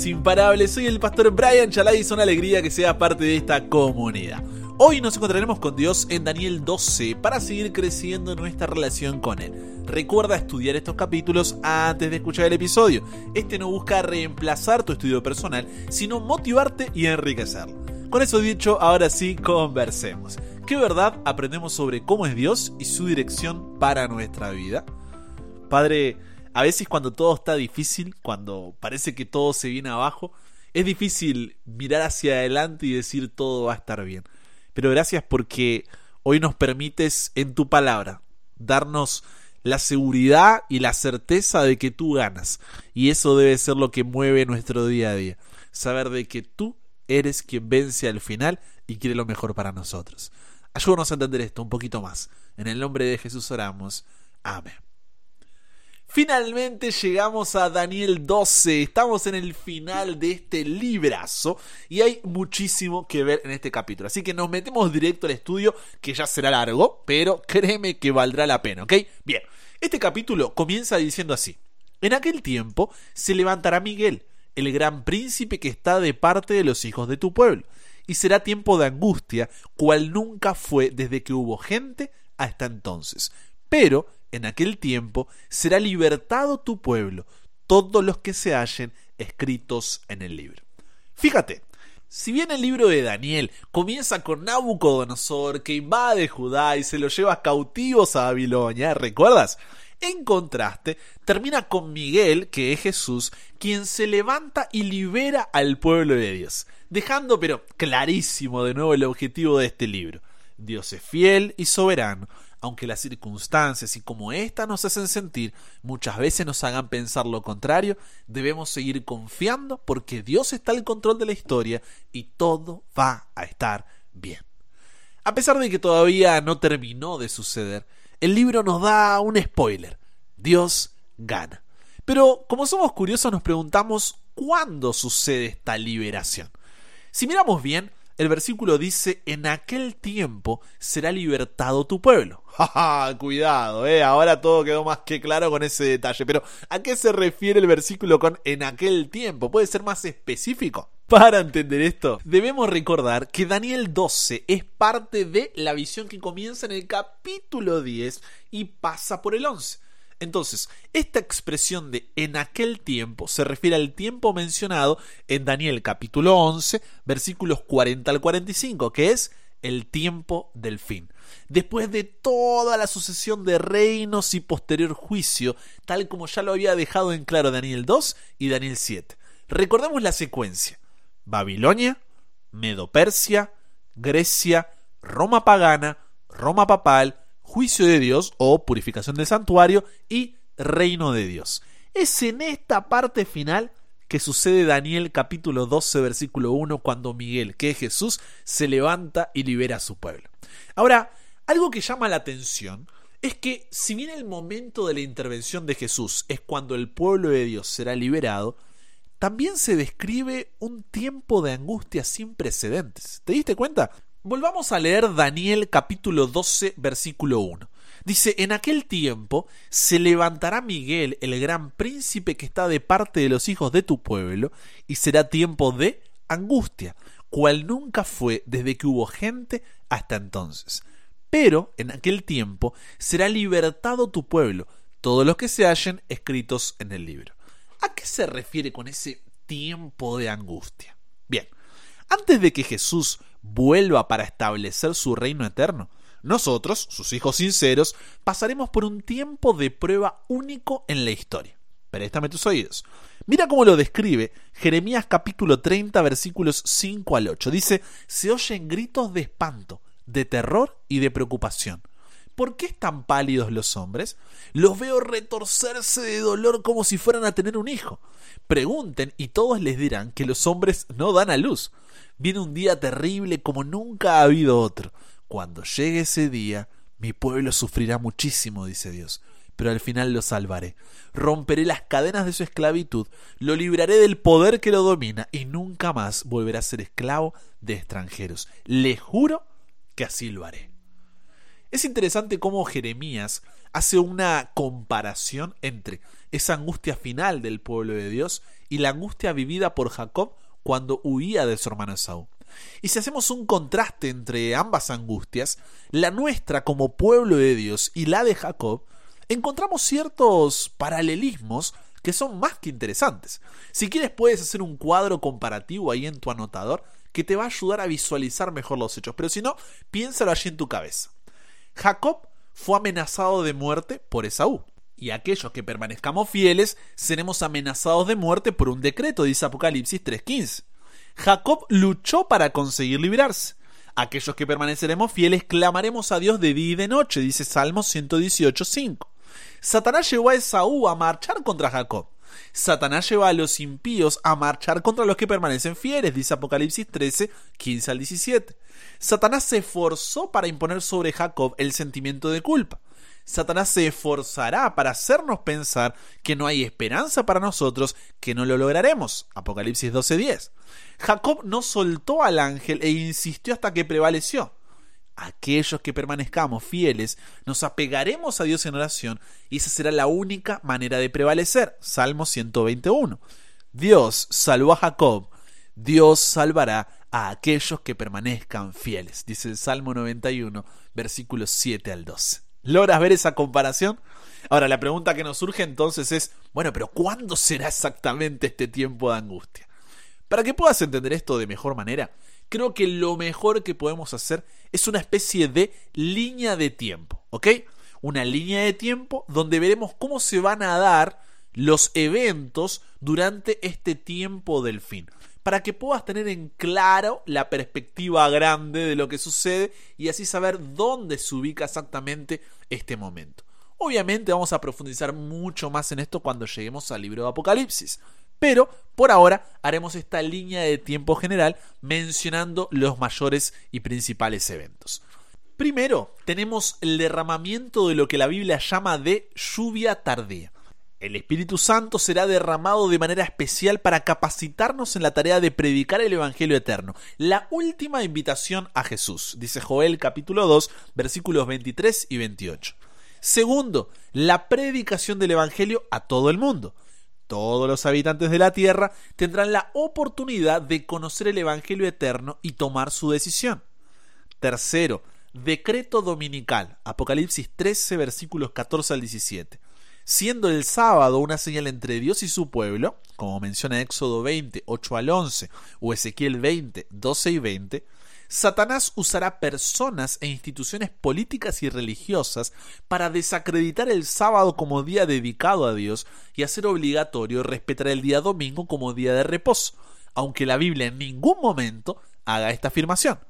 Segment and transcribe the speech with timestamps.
[0.00, 0.72] imparables.
[0.72, 4.42] Soy el pastor Brian Chalai y es una alegría que sea parte de esta comunidad.
[4.78, 9.52] Hoy nos encontraremos con Dios en Daniel 12 para seguir creciendo nuestra relación con Él.
[9.86, 13.04] Recuerda estudiar estos capítulos antes de escuchar el episodio.
[13.34, 17.76] Este no busca reemplazar tu estudio personal, sino motivarte y enriquecerlo.
[18.08, 20.38] Con eso dicho, ahora sí, conversemos.
[20.66, 24.86] ¿Qué verdad aprendemos sobre cómo es Dios y su dirección para nuestra vida?
[25.68, 26.16] Padre,
[26.54, 30.32] a veces cuando todo está difícil, cuando parece que todo se viene abajo,
[30.74, 34.24] es difícil mirar hacia adelante y decir todo va a estar bien.
[34.72, 35.86] Pero gracias porque
[36.22, 38.22] hoy nos permites en tu palabra
[38.56, 39.24] darnos
[39.62, 42.60] la seguridad y la certeza de que tú ganas.
[42.94, 45.38] Y eso debe ser lo que mueve nuestro día a día.
[45.70, 46.76] Saber de que tú
[47.08, 50.32] eres quien vence al final y quiere lo mejor para nosotros.
[50.74, 52.30] Ayúdanos a entender esto un poquito más.
[52.56, 54.04] En el nombre de Jesús oramos.
[54.42, 54.91] Amén.
[56.14, 61.56] Finalmente llegamos a Daniel 12, estamos en el final de este librazo
[61.88, 65.74] y hay muchísimo que ver en este capítulo, así que nos metemos directo al estudio
[66.02, 68.92] que ya será largo, pero créeme que valdrá la pena, ¿ok?
[69.24, 69.40] Bien,
[69.80, 71.56] este capítulo comienza diciendo así,
[72.02, 76.84] en aquel tiempo se levantará Miguel, el gran príncipe que está de parte de los
[76.84, 77.64] hijos de tu pueblo,
[78.06, 83.32] y será tiempo de angustia, cual nunca fue desde que hubo gente hasta entonces,
[83.70, 87.26] pero en aquel tiempo será libertado tu pueblo,
[87.66, 90.62] todos los que se hallen escritos en el libro.
[91.14, 91.62] Fíjate,
[92.08, 97.08] si bien el libro de Daniel comienza con Nabucodonosor que invade Judá y se lo
[97.08, 99.58] lleva cautivos a Babilonia, ¿recuerdas?
[99.98, 106.14] En contraste, termina con Miguel, que es Jesús, quien se levanta y libera al pueblo
[106.14, 110.20] de Dios, dejando pero clarísimo de nuevo el objetivo de este libro.
[110.58, 112.28] Dios es fiel y soberano,
[112.62, 117.42] aunque las circunstancias y como ésta nos hacen sentir muchas veces nos hagan pensar lo
[117.42, 121.82] contrario, debemos seguir confiando porque Dios está al control de la historia
[122.12, 124.40] y todo va a estar bien.
[125.24, 127.84] A pesar de que todavía no terminó de suceder,
[128.20, 129.98] el libro nos da un spoiler.
[130.36, 131.62] Dios gana.
[132.04, 136.48] Pero como somos curiosos nos preguntamos cuándo sucede esta liberación.
[137.10, 142.42] Si miramos bien, el versículo dice, en aquel tiempo será libertado tu pueblo.
[142.46, 143.16] ja!
[143.18, 146.26] Cuidado, eh, ahora todo quedó más que claro con ese detalle.
[146.26, 149.50] Pero, ¿a qué se refiere el versículo con en aquel tiempo?
[149.50, 150.90] ¿Puede ser más específico?
[151.06, 156.64] Para entender esto, debemos recordar que Daniel 12 es parte de la visión que comienza
[156.64, 159.78] en el capítulo 10 y pasa por el 11.
[160.20, 166.36] Entonces, esta expresión de en aquel tiempo se refiere al tiempo mencionado en Daniel capítulo
[166.38, 171.08] 11, versículos 40 al 45, que es el tiempo del fin.
[171.48, 175.56] Después de toda la sucesión de reinos y posterior juicio,
[175.86, 179.16] tal como ya lo había dejado en claro Daniel 2 y Daniel 7.
[179.48, 180.78] Recordemos la secuencia.
[181.24, 181.98] Babilonia,
[182.50, 183.52] Medo-Persia,
[183.94, 184.70] Grecia,
[185.02, 185.98] Roma pagana,
[186.28, 191.62] Roma papal, juicio de Dios o purificación del santuario y reino de Dios.
[191.94, 193.72] Es en esta parte final
[194.08, 199.42] que sucede Daniel capítulo 12 versículo 1 cuando Miguel, que es Jesús, se levanta y
[199.42, 200.28] libera a su pueblo.
[200.74, 201.12] Ahora,
[201.46, 202.86] algo que llama la atención
[203.22, 207.28] es que si bien el momento de la intervención de Jesús es cuando el pueblo
[207.28, 208.56] de Dios será liberado,
[209.18, 213.22] también se describe un tiempo de angustia sin precedentes.
[213.24, 213.92] ¿Te diste cuenta?
[214.24, 217.68] Volvamos a leer Daniel capítulo 12 versículo 1.
[218.04, 223.28] Dice, en aquel tiempo se levantará Miguel, el gran príncipe que está de parte de
[223.28, 224.52] los hijos de tu pueblo,
[224.86, 226.94] y será tiempo de angustia,
[227.30, 230.84] cual nunca fue desde que hubo gente hasta entonces.
[231.28, 234.68] Pero en aquel tiempo será libertado tu pueblo,
[235.00, 237.34] todos los que se hallen escritos en el libro.
[237.80, 240.96] ¿A qué se refiere con ese tiempo de angustia?
[241.26, 241.48] Bien,
[242.08, 245.90] antes de que Jesús vuelva para establecer su reino eterno.
[246.22, 251.56] Nosotros, sus hijos sinceros, pasaremos por un tiempo de prueba único en la historia.
[251.90, 252.84] Préstame tus oídos.
[253.26, 257.50] Mira cómo lo describe Jeremías capítulo 30 versículos 5 al 8.
[257.50, 261.82] Dice, se oyen gritos de espanto, de terror y de preocupación.
[262.42, 264.16] ¿Por qué están pálidos los hombres?
[264.52, 268.00] Los veo retorcerse de dolor como si fueran a tener un hijo.
[268.48, 271.70] Pregunten y todos les dirán que los hombres no dan a luz.
[272.18, 274.92] Viene un día terrible como nunca ha habido otro.
[275.28, 276.68] Cuando llegue ese día,
[276.98, 279.22] mi pueblo sufrirá muchísimo, dice Dios,
[279.54, 280.74] pero al final lo salvaré.
[281.14, 283.06] Romperé las cadenas de su esclavitud,
[283.38, 287.74] lo libraré del poder que lo domina y nunca más volverá a ser esclavo de
[287.74, 288.48] extranjeros.
[288.64, 289.44] Le juro
[289.94, 290.71] que así lo haré.
[291.72, 293.42] Es interesante cómo Jeremías
[293.72, 299.74] hace una comparación entre esa angustia final del pueblo de Dios y la angustia vivida
[299.74, 302.28] por Jacob cuando huía de su hermano Esaú.
[302.82, 305.56] Y si hacemos un contraste entre ambas angustias,
[305.90, 308.82] la nuestra como pueblo de Dios y la de Jacob,
[309.30, 313.40] encontramos ciertos paralelismos que son más que interesantes.
[313.70, 317.46] Si quieres puedes hacer un cuadro comparativo ahí en tu anotador que te va a
[317.46, 319.56] ayudar a visualizar mejor los hechos, pero si no,
[319.90, 321.11] piénsalo allí en tu cabeza.
[321.74, 324.64] Jacob fue amenazado de muerte por Esaú.
[324.96, 330.62] Y aquellos que permanezcamos fieles seremos amenazados de muerte por un decreto, dice Apocalipsis 3.15.
[331.16, 333.54] Jacob luchó para conseguir librarse.
[333.94, 339.06] Aquellos que permaneceremos fieles clamaremos a Dios de día y de noche, dice Salmo 118.5.
[339.60, 342.06] Satanás llevó a Esaú a marchar contra Jacob.
[342.52, 347.30] Satanás lleva a los impíos a marchar contra los que permanecen fieles, dice Apocalipsis 13,
[347.56, 348.56] 15 al 17.
[348.98, 352.80] Satanás se esforzó para imponer sobre Jacob el sentimiento de culpa.
[353.24, 358.56] Satanás se esforzará para hacernos pensar que no hay esperanza para nosotros, que no lo
[358.56, 359.26] lograremos.
[359.34, 360.50] Apocalipsis 12:10.
[360.98, 364.52] Jacob no soltó al ángel e insistió hasta que prevaleció.
[365.16, 369.20] Aquellos que permanezcamos fieles, nos apegaremos a Dios en oración
[369.50, 371.76] y esa será la única manera de prevalecer.
[371.80, 373.20] Salmo 121.
[373.72, 375.28] Dios salvó a Jacob,
[375.74, 380.64] Dios salvará a aquellos que permanezcan fieles, dice el Salmo 91,
[380.94, 382.40] versículos 7 al 12.
[382.62, 383.98] ¿Logras ver esa comparación?
[384.50, 389.10] Ahora, la pregunta que nos surge entonces es, bueno, pero ¿cuándo será exactamente este tiempo
[389.10, 389.68] de angustia?
[390.28, 392.10] Para que puedas entender esto de mejor manera,
[392.52, 397.48] creo que lo mejor que podemos hacer es una especie de línea de tiempo, ¿ok?
[398.02, 401.22] Una línea de tiempo donde veremos cómo se van a dar
[401.54, 405.08] los eventos durante este tiempo del fin
[405.42, 410.26] para que puedas tener en claro la perspectiva grande de lo que sucede y así
[410.26, 413.44] saber dónde se ubica exactamente este momento.
[413.78, 417.98] Obviamente vamos a profundizar mucho más en esto cuando lleguemos al libro de Apocalipsis,
[418.42, 425.04] pero por ahora haremos esta línea de tiempo general mencionando los mayores y principales eventos.
[425.56, 430.52] Primero, tenemos el derramamiento de lo que la Biblia llama de lluvia tardía.
[430.98, 436.00] El Espíritu Santo será derramado de manera especial para capacitarnos en la tarea de predicar
[436.00, 436.96] el Evangelio eterno.
[437.18, 442.74] La última invitación a Jesús, dice Joel capítulo 2, versículos 23 y 28.
[443.20, 446.74] Segundo, la predicación del Evangelio a todo el mundo.
[447.32, 452.52] Todos los habitantes de la tierra tendrán la oportunidad de conocer el Evangelio eterno y
[452.52, 453.62] tomar su decisión.
[454.38, 455.02] Tercero,
[455.32, 456.76] decreto dominical.
[456.84, 459.58] Apocalipsis 13, versículos 14 al 17
[460.04, 464.96] siendo el sábado una señal entre Dios y su pueblo, como menciona Éxodo 20, 8
[464.96, 465.48] al 11
[465.80, 467.86] o Ezequiel 20, 12 y 20,
[468.32, 472.54] Satanás usará personas e instituciones políticas y religiosas
[472.88, 478.22] para desacreditar el sábado como día dedicado a Dios y hacer obligatorio respetar el día
[478.22, 479.74] domingo como día de reposo,
[480.14, 483.20] aunque la Biblia en ningún momento haga esta afirmación.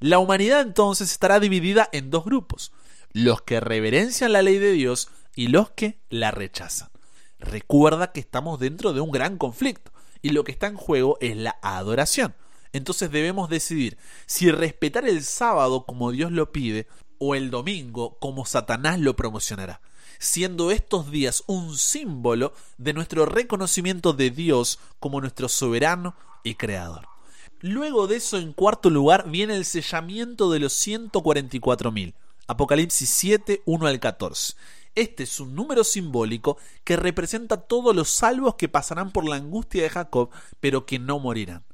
[0.00, 2.72] La humanidad entonces estará dividida en dos grupos,
[3.12, 6.90] los que reverencian la ley de Dios y los que la rechazan.
[7.38, 9.92] Recuerda que estamos dentro de un gran conflicto
[10.22, 12.34] y lo que está en juego es la adoración.
[12.72, 16.86] Entonces debemos decidir si respetar el sábado como Dios lo pide
[17.18, 19.80] o el domingo como Satanás lo promocionará,
[20.18, 26.14] siendo estos días un símbolo de nuestro reconocimiento de Dios como nuestro soberano
[26.44, 27.08] y creador.
[27.60, 32.14] Luego de eso, en cuarto lugar, viene el sellamiento de los 144.000.
[32.46, 34.54] Apocalipsis 7, 1 al 14.
[34.94, 39.82] Este es un número simbólico que representa todos los salvos que pasarán por la angustia
[39.82, 41.64] de Jacob, pero que no morirán.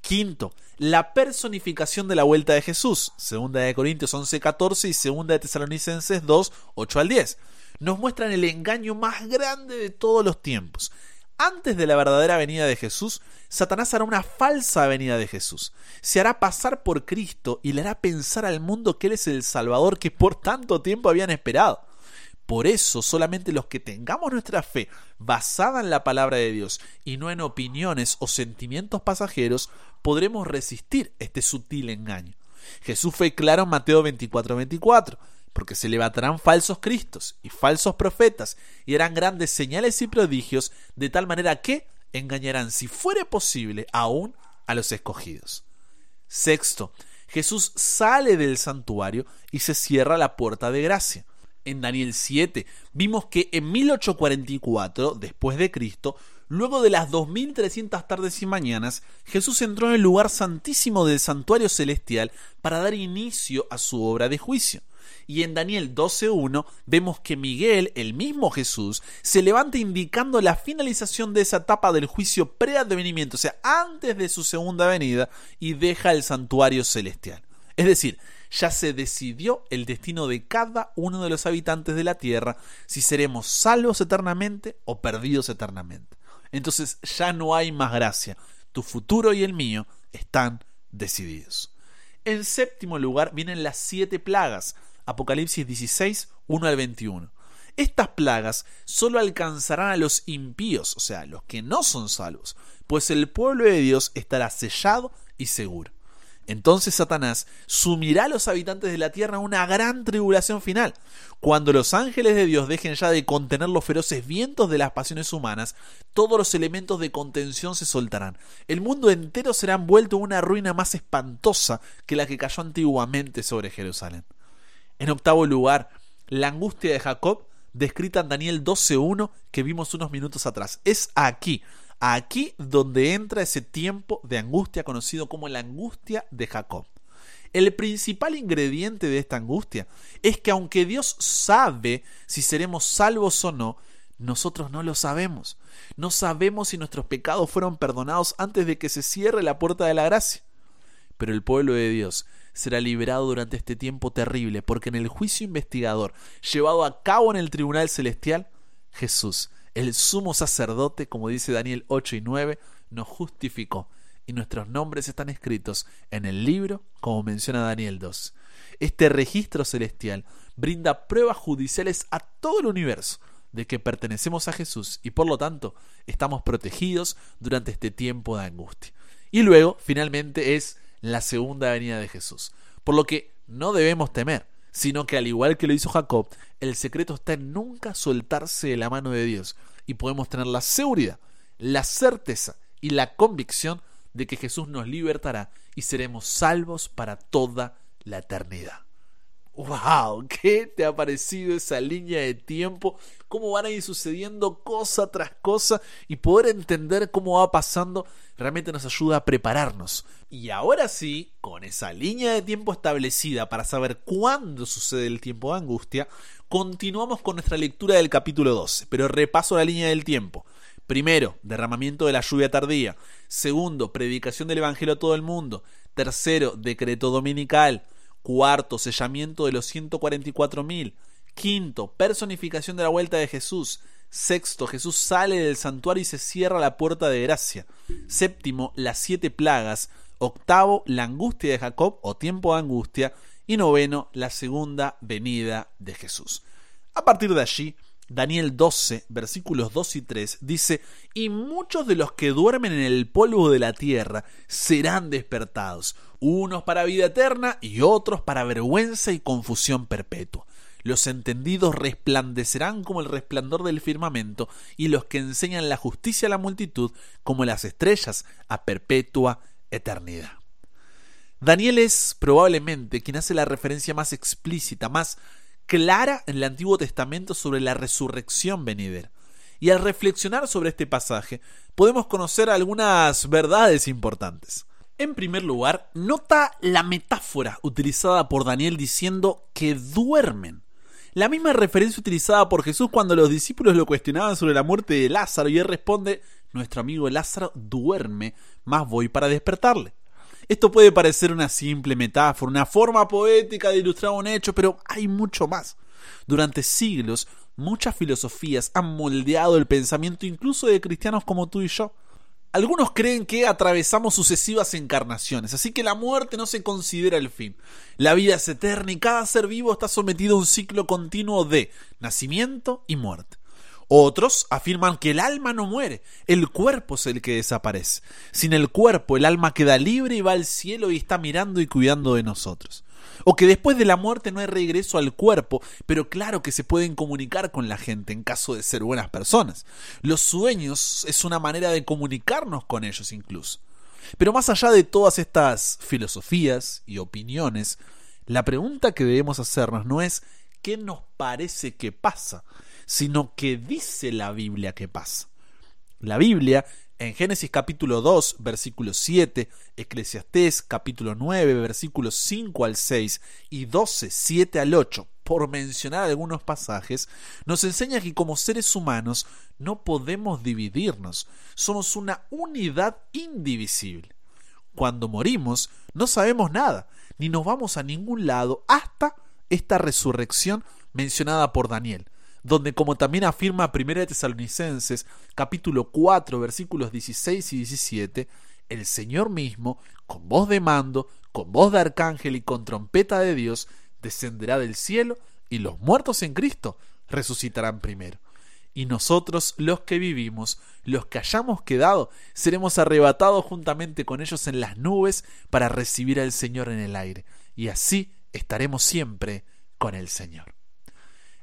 [0.00, 5.40] Quinto, la personificación de la vuelta de Jesús, segunda de Corintios 11:14 y segunda de
[5.40, 7.38] Tesalonicenses 2, 8 al 10.
[7.80, 10.90] Nos muestran el engaño más grande de todos los tiempos.
[11.38, 15.72] Antes de la verdadera venida de Jesús, Satanás hará una falsa venida de Jesús.
[16.02, 19.42] Se hará pasar por Cristo y le hará pensar al mundo que Él es el
[19.42, 21.80] Salvador que por tanto tiempo habían esperado.
[22.50, 24.88] Por eso solamente los que tengamos nuestra fe
[25.20, 29.70] basada en la palabra de Dios y no en opiniones o sentimientos pasajeros
[30.02, 32.34] podremos resistir este sutil engaño.
[32.82, 35.18] Jesús fue claro en Mateo 24:24, 24,
[35.52, 41.08] porque se levantarán falsos cristos y falsos profetas y harán grandes señales y prodigios de
[41.08, 44.34] tal manera que engañarán, si fuere posible, aún
[44.66, 45.62] a los escogidos.
[46.26, 46.92] Sexto,
[47.28, 51.24] Jesús sale del santuario y se cierra la puerta de gracia
[51.70, 56.16] en Daniel 7, vimos que en 1844, después de Cristo,
[56.48, 61.68] luego de las 2300 tardes y mañanas, Jesús entró en el lugar santísimo del santuario
[61.68, 64.82] celestial para dar inicio a su obra de juicio.
[65.26, 71.32] Y en Daniel 12.1 vemos que Miguel, el mismo Jesús, se levanta indicando la finalización
[71.34, 76.10] de esa etapa del juicio preadvenimiento, o sea, antes de su segunda venida, y deja
[76.10, 77.42] el santuario celestial.
[77.76, 78.18] Es decir,
[78.50, 83.00] ya se decidió el destino de cada uno de los habitantes de la tierra, si
[83.00, 86.16] seremos salvos eternamente o perdidos eternamente.
[86.52, 88.36] Entonces ya no hay más gracia.
[88.72, 91.72] Tu futuro y el mío están decididos.
[92.24, 94.74] En séptimo lugar vienen las siete plagas.
[95.06, 97.32] Apocalipsis 16, 1 al 21.
[97.76, 103.10] Estas plagas solo alcanzarán a los impíos, o sea, los que no son salvos, pues
[103.10, 105.92] el pueblo de Dios estará sellado y seguro.
[106.50, 110.94] Entonces Satanás sumirá a los habitantes de la tierra una gran tribulación final.
[111.38, 115.32] Cuando los ángeles de Dios dejen ya de contener los feroces vientos de las pasiones
[115.32, 115.76] humanas,
[116.12, 118.36] todos los elementos de contención se soltarán.
[118.66, 123.44] El mundo entero será envuelto en una ruina más espantosa que la que cayó antiguamente
[123.44, 124.24] sobre Jerusalén.
[124.98, 125.90] En octavo lugar,
[126.26, 130.80] la angustia de Jacob, descrita en Daniel 12.1 que vimos unos minutos atrás.
[130.84, 131.62] Es aquí
[132.00, 136.86] Aquí donde entra ese tiempo de angustia conocido como la angustia de Jacob.
[137.52, 139.86] El principal ingrediente de esta angustia
[140.22, 143.76] es que aunque Dios sabe si seremos salvos o no,
[144.18, 145.58] nosotros no lo sabemos.
[145.96, 149.94] No sabemos si nuestros pecados fueron perdonados antes de que se cierre la puerta de
[149.94, 150.42] la gracia.
[151.18, 155.44] Pero el pueblo de Dios será liberado durante este tiempo terrible, porque en el juicio
[155.44, 156.14] investigador
[156.52, 158.48] llevado a cabo en el tribunal celestial,
[158.90, 162.58] Jesús el sumo sacerdote, como dice Daniel 8 y 9,
[162.90, 163.88] nos justificó
[164.26, 168.34] y nuestros nombres están escritos en el libro, como menciona Daniel 2.
[168.78, 170.24] Este registro celestial
[170.56, 173.18] brinda pruebas judiciales a todo el universo
[173.52, 175.74] de que pertenecemos a Jesús y por lo tanto
[176.06, 178.92] estamos protegidos durante este tiempo de angustia.
[179.32, 182.52] Y luego, finalmente, es la segunda venida de Jesús.
[182.84, 186.28] Por lo que no debemos temer, sino que al igual que lo hizo Jacob,
[186.60, 190.60] el secreto está en nunca soltarse de la mano de Dios y podemos tener la
[190.60, 191.18] seguridad,
[191.58, 193.82] la certeza y la convicción
[194.14, 198.80] de que Jesús nos libertará y seremos salvos para toda la eternidad.
[199.66, 200.26] ¡Wow!
[200.42, 202.98] ¿Qué te ha parecido esa línea de tiempo?
[203.28, 208.06] ¿Cómo van a ir sucediendo cosa tras cosa y poder entender cómo va pasando
[208.40, 210.06] realmente nos ayuda a prepararnos.
[210.30, 215.52] Y ahora sí, con esa línea de tiempo establecida para saber cuándo sucede el tiempo
[215.52, 216.08] de angustia,
[216.48, 220.46] continuamos con nuestra lectura del capítulo 12, pero repaso la línea del tiempo.
[220.86, 222.96] Primero, derramamiento de la lluvia tardía.
[223.28, 225.62] Segundo, predicación del Evangelio a todo el mundo.
[225.94, 227.84] Tercero, decreto dominical.
[228.22, 230.94] Cuarto, sellamiento de los 144.000.
[231.34, 233.80] Quinto, personificación de la vuelta de Jesús.
[234.10, 237.66] Sexto, Jesús sale del santuario y se cierra la puerta de gracia.
[238.08, 239.90] Séptimo, las siete plagas.
[240.18, 243.14] Octavo, la angustia de Jacob o tiempo de angustia.
[243.46, 246.42] Y noveno, la segunda venida de Jesús.
[246.94, 247.76] A partir de allí,
[248.10, 250.82] Daniel 12, versículos 2 y 3 dice,
[251.14, 256.62] y muchos de los que duermen en el polvo de la tierra serán despertados, unos
[256.62, 260.46] para vida eterna y otros para vergüenza y confusión perpetua.
[260.82, 266.30] Los entendidos resplandecerán como el resplandor del firmamento, y los que enseñan la justicia a
[266.30, 270.32] la multitud como las estrellas a perpetua eternidad.
[271.40, 275.18] Daniel es probablemente quien hace la referencia más explícita, más
[275.66, 279.10] clara en el Antiguo Testamento sobre la resurrección venidera.
[279.58, 281.40] Y al reflexionar sobre este pasaje,
[281.74, 284.66] podemos conocer algunas verdades importantes.
[285.00, 290.62] En primer lugar, nota la metáfora utilizada por Daniel diciendo que duermen.
[291.14, 295.08] La misma referencia utilizada por Jesús cuando los discípulos lo cuestionaban sobre la muerte de
[295.08, 296.20] Lázaro y él responde,
[296.52, 298.34] nuestro amigo Lázaro duerme,
[298.66, 299.94] más voy para despertarle.
[300.48, 305.08] Esto puede parecer una simple metáfora, una forma poética de ilustrar un hecho, pero hay
[305.08, 305.78] mucho más.
[306.26, 307.26] Durante siglos,
[307.56, 311.94] muchas filosofías han moldeado el pensamiento incluso de cristianos como tú y yo.
[312.52, 317.56] Algunos creen que atravesamos sucesivas encarnaciones, así que la muerte no se considera el fin.
[317.96, 321.70] La vida es eterna y cada ser vivo está sometido a un ciclo continuo de
[322.00, 323.39] nacimiento y muerte.
[323.92, 328.02] Otros afirman que el alma no muere, el cuerpo es el que desaparece.
[328.30, 331.66] Sin el cuerpo, el alma queda libre y va al cielo y está mirando y
[331.66, 332.84] cuidando de nosotros.
[333.24, 336.62] O que después de la muerte no hay regreso al cuerpo, pero claro que se
[336.62, 339.66] pueden comunicar con la gente en caso de ser buenas personas.
[340.02, 343.58] Los sueños es una manera de comunicarnos con ellos incluso.
[344.18, 347.80] Pero más allá de todas estas filosofías y opiniones,
[348.26, 350.22] la pregunta que debemos hacernos no es
[350.62, 352.44] qué nos parece que pasa,
[352.90, 355.28] sino que dice la Biblia que pasa.
[356.00, 356.66] La Biblia
[356.98, 364.10] En Génesis capítulo 2, versículo 7, Eclesiastés capítulo 9, versículos 5 al 6 y 12,
[364.10, 367.08] 7 al 8, por mencionar algunos pasajes,
[367.46, 369.24] nos enseña que como seres humanos
[369.58, 374.16] no podemos dividirnos, somos una unidad indivisible.
[374.74, 379.14] Cuando morimos no sabemos nada, ni nos vamos a ningún lado hasta
[379.48, 382.10] esta resurrección mencionada por Daniel
[382.42, 388.28] donde como también afirma 1 Tesalonicenses capítulo 4 versículos 16 y 17,
[388.68, 393.34] el Señor mismo, con voz de mando, con voz de arcángel y con trompeta de
[393.34, 393.68] Dios,
[394.02, 395.18] descenderá del cielo
[395.48, 396.78] y los muertos en Cristo
[397.08, 398.18] resucitarán primero.
[398.72, 404.60] Y nosotros, los que vivimos, los que hayamos quedado, seremos arrebatados juntamente con ellos en
[404.60, 407.24] las nubes para recibir al Señor en el aire.
[407.56, 409.44] Y así estaremos siempre
[409.76, 410.59] con el Señor.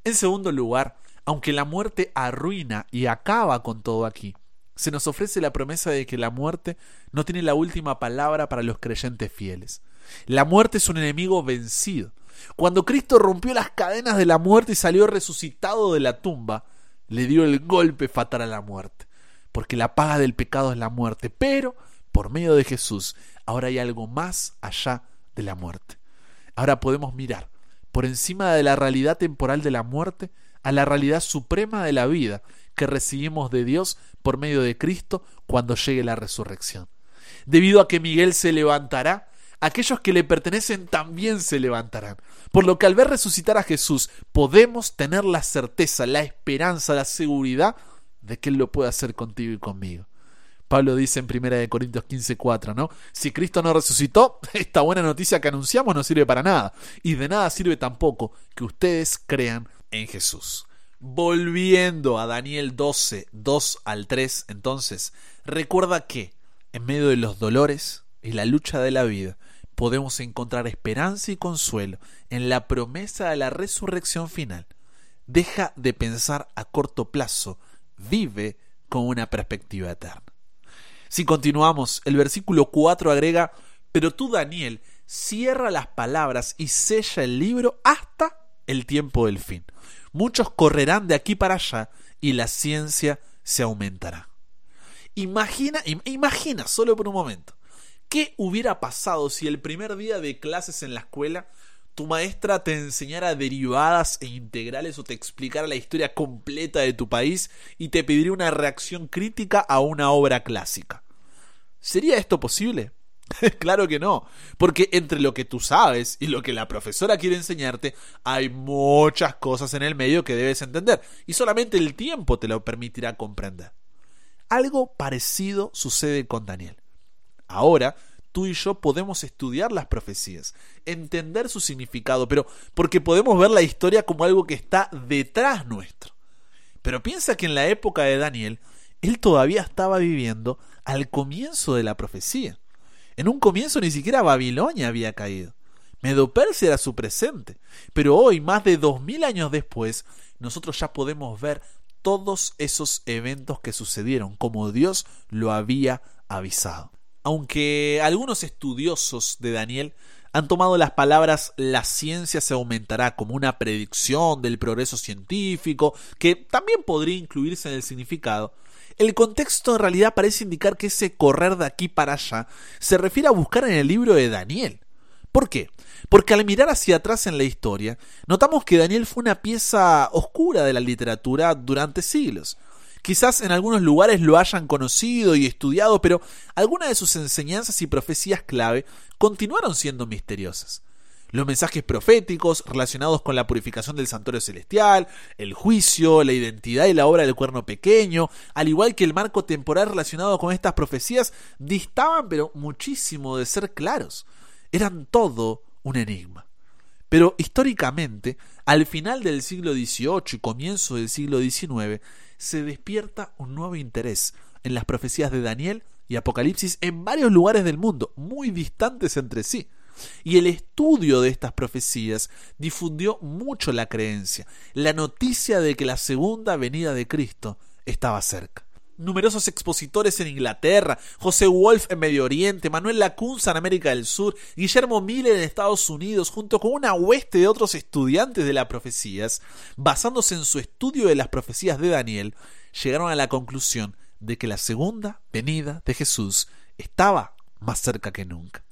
[0.08, 0.96] En segundo lugar,
[1.26, 4.34] aunque la muerte arruina y acaba con todo aquí,
[4.74, 6.78] se nos ofrece la promesa de que la muerte
[7.12, 9.82] no tiene la última palabra para los creyentes fieles.
[10.26, 12.14] La muerte es un enemigo vencido.
[12.56, 16.64] Cuando Cristo rompió las cadenas de la muerte y salió resucitado de la tumba,
[17.10, 19.08] le dio el golpe fatal a la muerte,
[19.52, 21.76] porque la paga del pecado es la muerte, pero
[22.14, 25.04] por medio de Jesús ahora hay algo más allá
[25.36, 25.98] de la muerte.
[26.56, 27.50] Ahora podemos mirar
[27.98, 30.30] por encima de la realidad temporal de la muerte
[30.62, 32.44] a la realidad suprema de la vida
[32.76, 36.90] que recibimos de Dios por medio de Cristo cuando llegue la resurrección.
[37.48, 42.18] Debido a que Miguel se levantará, aquellos que le pertenecen también se levantarán.
[42.52, 47.04] Por lo que al ver resucitar a Jesús podemos tener la certeza, la esperanza, la
[47.04, 47.76] seguridad
[48.22, 50.06] de que Él lo puede hacer contigo y conmigo.
[50.68, 52.90] Pablo dice en 1 Corintios 15:4, ¿no?
[53.12, 56.74] Si Cristo no resucitó, esta buena noticia que anunciamos no sirve para nada.
[57.04, 60.66] Y de nada sirve tampoco que ustedes crean en Jesús.
[61.00, 65.14] Volviendo a Daniel 12, 2 al 3, entonces,
[65.46, 66.34] recuerda que
[66.74, 69.38] en medio de los dolores y la lucha de la vida,
[69.76, 74.66] podemos encontrar esperanza y consuelo en la promesa de la resurrección final.
[75.28, 77.60] Deja de pensar a corto plazo,
[77.98, 78.58] vive
[78.90, 80.24] con una perspectiva eterna.
[81.10, 83.52] Si continuamos, el versículo 4 agrega,
[83.92, 89.66] pero tú, Daniel, cierra las palabras y sella el libro hasta el tiempo del fin.
[90.12, 91.90] Muchos correrán de aquí para allá
[92.20, 94.30] y la ciencia se aumentará.
[95.16, 97.56] Imagina, imagina solo por un momento,
[98.10, 101.48] ¿qué hubiera pasado si el primer día de clases en la escuela
[101.98, 107.10] tu maestra te enseñara derivadas e integrales o te explicara la historia completa de tu
[107.10, 111.02] país y te pediría una reacción crítica a una obra clásica.
[111.80, 112.92] ¿Sería esto posible?
[113.60, 114.28] claro que no,
[114.60, 119.34] porque entre lo que tú sabes y lo que la profesora quiere enseñarte hay muchas
[119.38, 123.72] cosas en el medio que debes entender y solamente el tiempo te lo permitirá comprender.
[124.50, 126.78] Algo parecido sucede con Daniel.
[127.48, 127.96] Ahora
[128.32, 130.54] tú y yo podemos estudiar las profecías,
[130.86, 136.14] entender su significado, pero porque podemos ver la historia como algo que está detrás nuestro.
[136.82, 138.60] Pero piensa que en la época de Daniel,
[139.02, 142.60] él todavía estaba viviendo al comienzo de la profecía.
[143.16, 145.54] En un comienzo ni siquiera Babilonia había caído.
[146.02, 147.58] Medo-Persia era su presente.
[147.94, 150.06] Pero hoy, más de dos mil años después,
[150.40, 151.62] nosotros ya podemos ver
[152.04, 156.92] todos esos eventos que sucedieron como Dios lo había avisado
[157.28, 159.94] aunque algunos estudiosos de Daniel
[160.32, 166.38] han tomado las palabras la ciencia se aumentará como una predicción del progreso científico, que
[166.38, 168.54] también podría incluirse en el significado,
[168.98, 172.48] el contexto en realidad parece indicar que ese correr de aquí para allá
[172.80, 174.80] se refiere a buscar en el libro de Daniel.
[175.34, 175.70] ¿Por qué?
[176.08, 180.64] Porque al mirar hacia atrás en la historia, notamos que Daniel fue una pieza oscura
[180.64, 182.58] de la literatura durante siglos.
[183.08, 186.20] Quizás en algunos lugares lo hayan conocido y estudiado, pero
[186.56, 188.86] algunas de sus enseñanzas y profecías clave
[189.18, 190.82] continuaron siendo misteriosas.
[191.32, 196.94] Los mensajes proféticos relacionados con la purificación del santuario celestial, el juicio, la identidad y
[196.94, 201.32] la obra del cuerno pequeño, al igual que el marco temporal relacionado con estas profecías,
[201.60, 204.26] distaban pero muchísimo de ser claros.
[204.74, 206.47] Eran todo un enigma.
[207.10, 212.02] Pero históricamente, al final del siglo XVIII y comienzo del siglo XIX,
[212.38, 217.64] se despierta un nuevo interés en las profecías de Daniel y Apocalipsis en varios lugares
[217.64, 219.70] del mundo, muy distantes entre sí.
[220.24, 225.98] Y el estudio de estas profecías difundió mucho la creencia, la noticia de que la
[225.98, 228.67] segunda venida de Cristo estaba cerca.
[228.98, 234.36] Numerosos expositores en Inglaterra, José Wolf en Medio Oriente, Manuel Lacunza en América del Sur,
[234.56, 239.42] Guillermo Miller en Estados Unidos, junto con una hueste de otros estudiantes de las profecías,
[239.76, 242.36] basándose en su estudio de las profecías de Daniel,
[242.84, 248.26] llegaron a la conclusión de que la segunda venida de Jesús estaba más cerca que
[248.26, 248.64] nunca.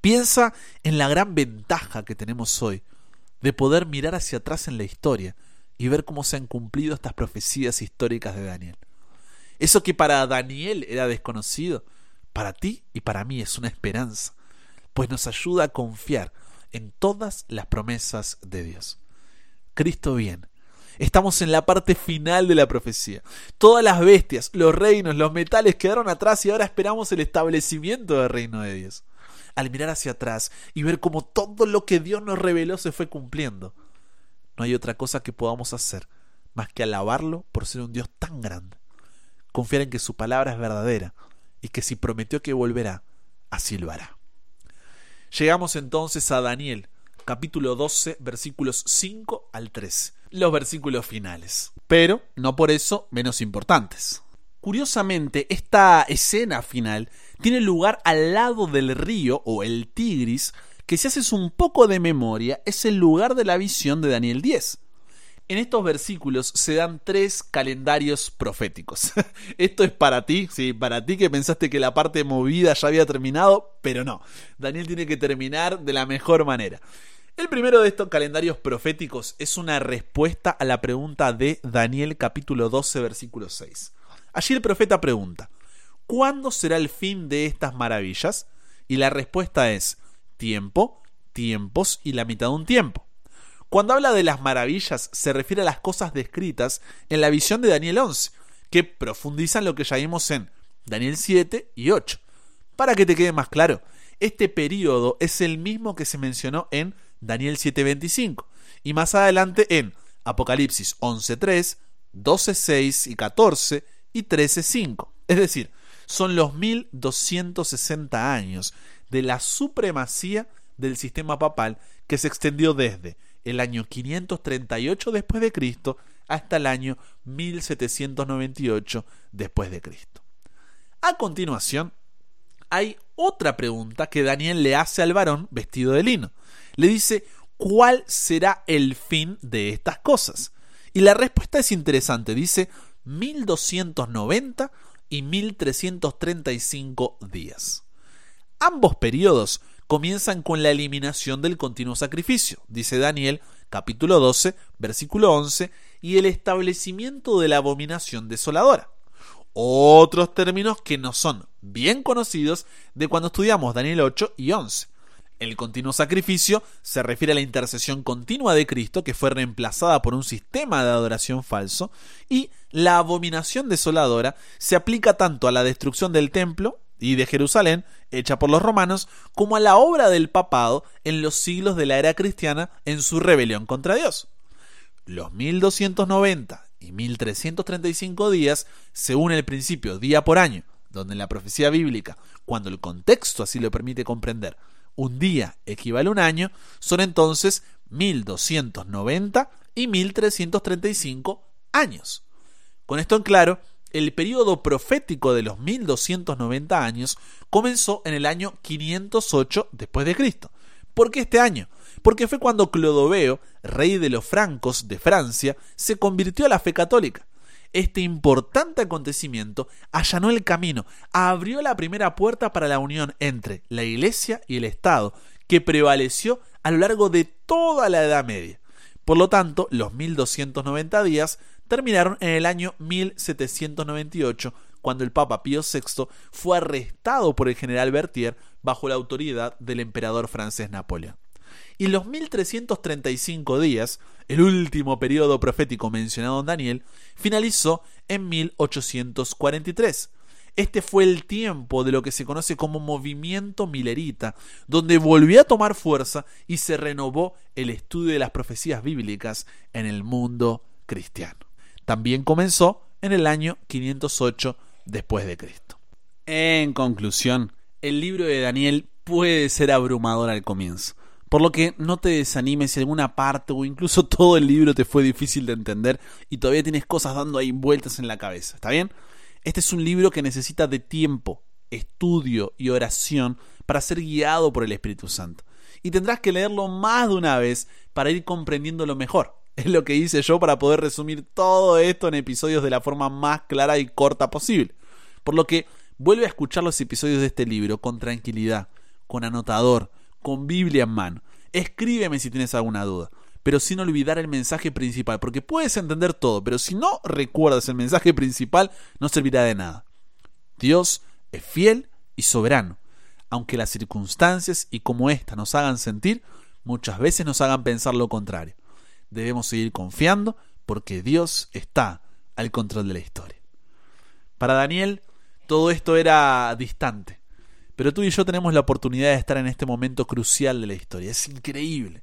[0.00, 2.82] Piensa en la gran ventaja que tenemos hoy
[3.40, 5.36] de poder mirar hacia atrás en la historia
[5.78, 8.76] y ver cómo se han cumplido estas profecías históricas de Daniel.
[9.60, 11.84] Eso que para Daniel era desconocido,
[12.32, 14.32] para ti y para mí es una esperanza,
[14.94, 16.32] pues nos ayuda a confiar
[16.72, 18.98] en todas las promesas de Dios.
[19.74, 20.48] Cristo viene.
[20.98, 23.22] Estamos en la parte final de la profecía.
[23.58, 28.30] Todas las bestias, los reinos, los metales quedaron atrás y ahora esperamos el establecimiento del
[28.30, 29.04] reino de Dios.
[29.54, 33.08] Al mirar hacia atrás y ver cómo todo lo que Dios nos reveló se fue
[33.08, 33.74] cumpliendo,
[34.56, 36.08] no hay otra cosa que podamos hacer
[36.54, 38.79] más que alabarlo por ser un Dios tan grande.
[39.52, 41.14] Confiar en que su palabra es verdadera
[41.60, 43.02] y que si prometió que volverá,
[43.50, 44.16] así lo hará.
[45.36, 46.88] Llegamos entonces a Daniel,
[47.24, 54.22] capítulo 12, versículos 5 al 13, los versículos finales, pero no por eso menos importantes.
[54.60, 57.08] Curiosamente, esta escena final
[57.40, 60.52] tiene lugar al lado del río o el Tigris,
[60.84, 64.42] que si haces un poco de memoria es el lugar de la visión de Daniel
[64.42, 64.78] 10.
[65.50, 69.10] En estos versículos se dan tres calendarios proféticos.
[69.58, 73.04] Esto es para ti, sí, para ti que pensaste que la parte movida ya había
[73.04, 74.22] terminado, pero no.
[74.58, 76.80] Daniel tiene que terminar de la mejor manera.
[77.36, 82.68] El primero de estos calendarios proféticos es una respuesta a la pregunta de Daniel capítulo
[82.68, 83.92] 12 versículo 6.
[84.32, 85.50] Allí el profeta pregunta,
[86.06, 88.46] ¿cuándo será el fin de estas maravillas?
[88.86, 89.98] Y la respuesta es,
[90.36, 93.09] tiempo, tiempos y la mitad de un tiempo.
[93.70, 97.68] Cuando habla de las maravillas, se refiere a las cosas descritas en la visión de
[97.68, 98.32] Daniel 11,
[98.68, 100.50] que profundizan lo que ya vimos en
[100.86, 102.18] Daniel 7 y 8.
[102.74, 103.80] Para que te quede más claro,
[104.18, 108.46] este periodo es el mismo que se mencionó en Daniel 7:25
[108.82, 111.76] y más adelante en Apocalipsis 11:3,
[112.12, 115.12] 12:6 y 14 y 13:5.
[115.28, 115.70] Es decir,
[116.06, 118.74] son los 1260 años
[119.10, 121.78] de la supremacía del sistema papal
[122.08, 125.96] que se extendió desde el año 538 después de Cristo
[126.28, 130.22] hasta el año 1798 después de Cristo.
[131.00, 131.92] A continuación,
[132.68, 136.30] hay otra pregunta que Daniel le hace al varón vestido de lino.
[136.76, 137.24] Le dice,
[137.56, 140.52] ¿cuál será el fin de estas cosas?
[140.92, 142.68] Y la respuesta es interesante, dice
[143.04, 144.70] 1290
[145.08, 147.84] y 1335 días.
[148.60, 155.72] Ambos periodos comienzan con la eliminación del continuo sacrificio, dice Daniel capítulo 12, versículo 11,
[156.00, 158.88] y el establecimiento de la abominación desoladora.
[159.52, 164.86] Otros términos que no son bien conocidos de cuando estudiamos Daniel 8 y 11.
[165.40, 170.14] El continuo sacrificio se refiere a la intercesión continua de Cristo que fue reemplazada por
[170.14, 171.90] un sistema de adoración falso
[172.28, 177.84] y la abominación desoladora se aplica tanto a la destrucción del templo y de Jerusalén,
[178.10, 181.98] hecha por los romanos, como a la obra del papado en los siglos de la
[181.98, 184.28] era cristiana en su rebelión contra Dios.
[185.06, 191.70] Los 1290 y 1335 días, según el principio día por año, donde en la profecía
[191.70, 194.56] bíblica, cuando el contexto así lo permite comprender,
[194.94, 202.24] un día equivale a un año, son entonces 1290 y 1335 años.
[202.86, 203.60] Con esto en claro,
[203.92, 207.18] el periodo profético de los 1290 años
[207.50, 210.50] comenzó en el año 508 después de Cristo.
[210.94, 211.68] ¿Por qué este año?
[212.02, 216.72] Porque fue cuando Clodoveo, rey de los francos de Francia, se convirtió a la fe
[216.72, 217.26] católica.
[217.72, 223.84] Este importante acontecimiento allanó el camino, abrió la primera puerta para la unión entre la
[223.84, 225.14] Iglesia y el Estado,
[225.46, 228.60] que prevaleció a lo largo de toda la Edad Media.
[229.04, 231.38] Por lo tanto, los 1290 días
[231.70, 234.52] terminaron en el año 1798,
[234.82, 239.78] cuando el Papa Pío VI fue arrestado por el general Berthier bajo la autoridad del
[239.78, 241.16] emperador francés Napoleón.
[241.78, 250.10] Y los 1335 días, el último periodo profético mencionado en Daniel, finalizó en 1843.
[250.56, 254.34] Este fue el tiempo de lo que se conoce como movimiento milerita,
[254.66, 259.86] donde volvió a tomar fuerza y se renovó el estudio de las profecías bíblicas en
[259.86, 261.49] el mundo cristiano
[261.90, 265.80] también comenzó en el año 508 después de Cristo.
[266.24, 267.50] En conclusión,
[267.82, 270.94] el libro de Daniel puede ser abrumador al comienzo,
[271.28, 274.84] por lo que no te desanimes si alguna parte o incluso todo el libro te
[274.84, 275.98] fue difícil de entender
[276.28, 278.92] y todavía tienes cosas dando ahí vueltas en la cabeza, ¿está bien?
[279.42, 284.62] Este es un libro que necesita de tiempo, estudio y oración para ser guiado por
[284.62, 285.42] el Espíritu Santo.
[285.82, 289.39] Y tendrás que leerlo más de una vez para ir comprendiéndolo mejor.
[289.60, 293.08] Es lo que hice yo para poder resumir todo esto en episodios de la forma
[293.08, 294.74] más clara y corta posible.
[295.24, 295.66] Por lo que
[295.98, 298.68] vuelve a escuchar los episodios de este libro con tranquilidad,
[299.06, 299.90] con anotador,
[300.22, 301.22] con Biblia en mano.
[301.52, 303.10] Escríbeme si tienes alguna duda,
[303.42, 307.74] pero sin olvidar el mensaje principal, porque puedes entender todo, pero si no recuerdas el
[307.74, 309.84] mensaje principal, no servirá de nada.
[310.58, 312.78] Dios es fiel y soberano,
[313.30, 316.22] aunque las circunstancias y como ésta nos hagan sentir,
[316.64, 318.54] muchas veces nos hagan pensar lo contrario.
[319.10, 322.02] Debemos seguir confiando porque Dios está
[322.36, 323.38] al control de la historia.
[324.38, 325.02] Para Daniel,
[325.46, 327.20] todo esto era distante,
[327.76, 330.74] pero tú y yo tenemos la oportunidad de estar en este momento crucial de la
[330.74, 331.10] historia.
[331.10, 332.02] Es increíble.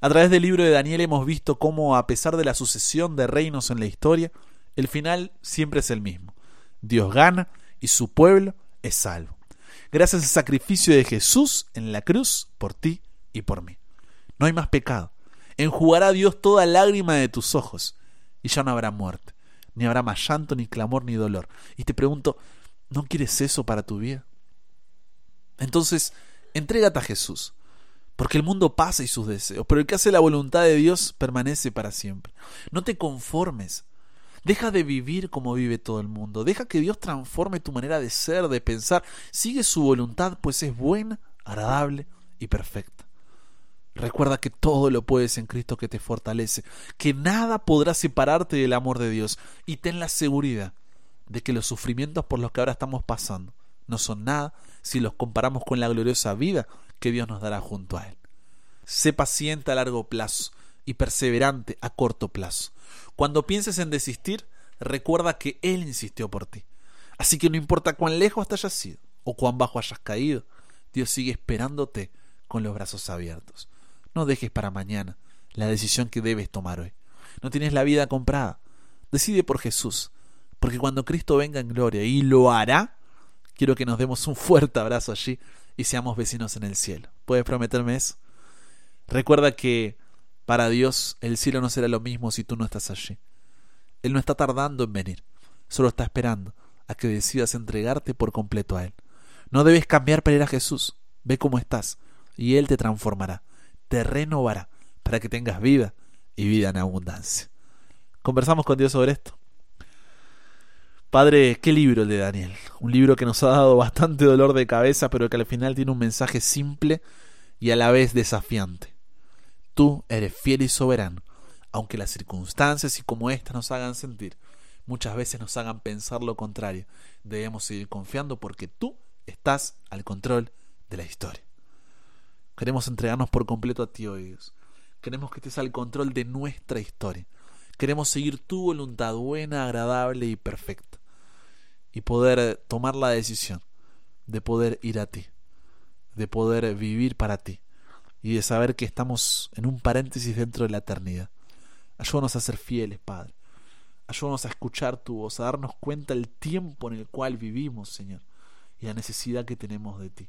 [0.00, 3.26] A través del libro de Daniel hemos visto cómo, a pesar de la sucesión de
[3.26, 4.32] reinos en la historia,
[4.76, 6.34] el final siempre es el mismo.
[6.80, 7.48] Dios gana
[7.80, 9.36] y su pueblo es salvo.
[9.92, 13.76] Gracias al sacrificio de Jesús en la cruz por ti y por mí.
[14.38, 15.12] No hay más pecado.
[15.60, 17.94] Enjugará Dios toda lágrima de tus ojos
[18.42, 19.34] y ya no habrá muerte,
[19.74, 21.50] ni habrá más llanto, ni clamor, ni dolor.
[21.76, 22.38] Y te pregunto,
[22.88, 24.24] ¿no quieres eso para tu vida?
[25.58, 26.14] Entonces,
[26.54, 27.52] entrégate a Jesús,
[28.16, 31.12] porque el mundo pasa y sus deseos, pero el que hace la voluntad de Dios
[31.12, 32.32] permanece para siempre.
[32.70, 33.84] No te conformes.
[34.44, 36.42] Deja de vivir como vive todo el mundo.
[36.42, 39.04] Deja que Dios transforme tu manera de ser, de pensar.
[39.30, 42.06] Sigue su voluntad, pues es buena, agradable
[42.38, 42.99] y perfecta.
[43.94, 46.62] Recuerda que todo lo puedes en Cristo que te fortalece,
[46.96, 50.72] que nada podrá separarte del amor de Dios y ten la seguridad
[51.28, 53.52] de que los sufrimientos por los que ahora estamos pasando
[53.86, 56.66] no son nada si los comparamos con la gloriosa vida
[56.98, 58.16] que Dios nos dará junto a Él.
[58.84, 60.52] Sé paciente a largo plazo
[60.84, 62.70] y perseverante a corto plazo.
[63.16, 64.46] Cuando pienses en desistir,
[64.78, 66.64] recuerda que Él insistió por ti.
[67.18, 70.44] Así que no importa cuán lejos te hayas ido o cuán bajo hayas caído,
[70.92, 72.10] Dios sigue esperándote
[72.48, 73.68] con los brazos abiertos.
[74.14, 75.16] No dejes para mañana
[75.52, 76.92] la decisión que debes tomar hoy.
[77.42, 78.60] No tienes la vida comprada.
[79.12, 80.10] Decide por Jesús,
[80.58, 82.96] porque cuando Cristo venga en gloria y lo hará,
[83.54, 85.38] quiero que nos demos un fuerte abrazo allí
[85.76, 87.08] y seamos vecinos en el cielo.
[87.24, 88.16] ¿Puedes prometerme eso?
[89.08, 89.96] Recuerda que
[90.44, 93.18] para Dios el cielo no será lo mismo si tú no estás allí.
[94.02, 95.24] Él no está tardando en venir,
[95.68, 96.54] solo está esperando
[96.86, 98.94] a que decidas entregarte por completo a Él.
[99.50, 100.96] No debes cambiar para ir a Jesús.
[101.22, 101.98] Ve cómo estás
[102.36, 103.42] y Él te transformará
[103.90, 104.68] te renovará
[105.02, 105.94] para que tengas vida
[106.36, 107.50] y vida en abundancia.
[108.22, 109.36] Conversamos con Dios sobre esto.
[111.10, 112.52] Padre, qué libro el de Daniel.
[112.78, 115.90] Un libro que nos ha dado bastante dolor de cabeza, pero que al final tiene
[115.90, 117.02] un mensaje simple
[117.58, 118.94] y a la vez desafiante.
[119.74, 121.22] Tú eres fiel y soberano,
[121.72, 124.36] aunque las circunstancias y como éstas nos hagan sentir,
[124.86, 126.86] muchas veces nos hagan pensar lo contrario.
[127.24, 130.52] Debemos seguir confiando porque tú estás al control
[130.90, 131.42] de la historia.
[132.56, 134.54] Queremos entregarnos por completo a ti, oh Dios.
[135.00, 137.26] Queremos que estés al control de nuestra historia.
[137.78, 140.98] Queremos seguir tu voluntad buena, agradable y perfecta.
[141.92, 143.62] Y poder tomar la decisión
[144.26, 145.26] de poder ir a ti,
[146.14, 147.60] de poder vivir para ti
[148.22, 151.30] y de saber que estamos en un paréntesis dentro de la eternidad.
[151.98, 153.34] Ayúdanos a ser fieles, Padre.
[154.06, 158.20] Ayúdanos a escuchar tu voz, a darnos cuenta del tiempo en el cual vivimos, Señor,
[158.78, 160.28] y la necesidad que tenemos de ti.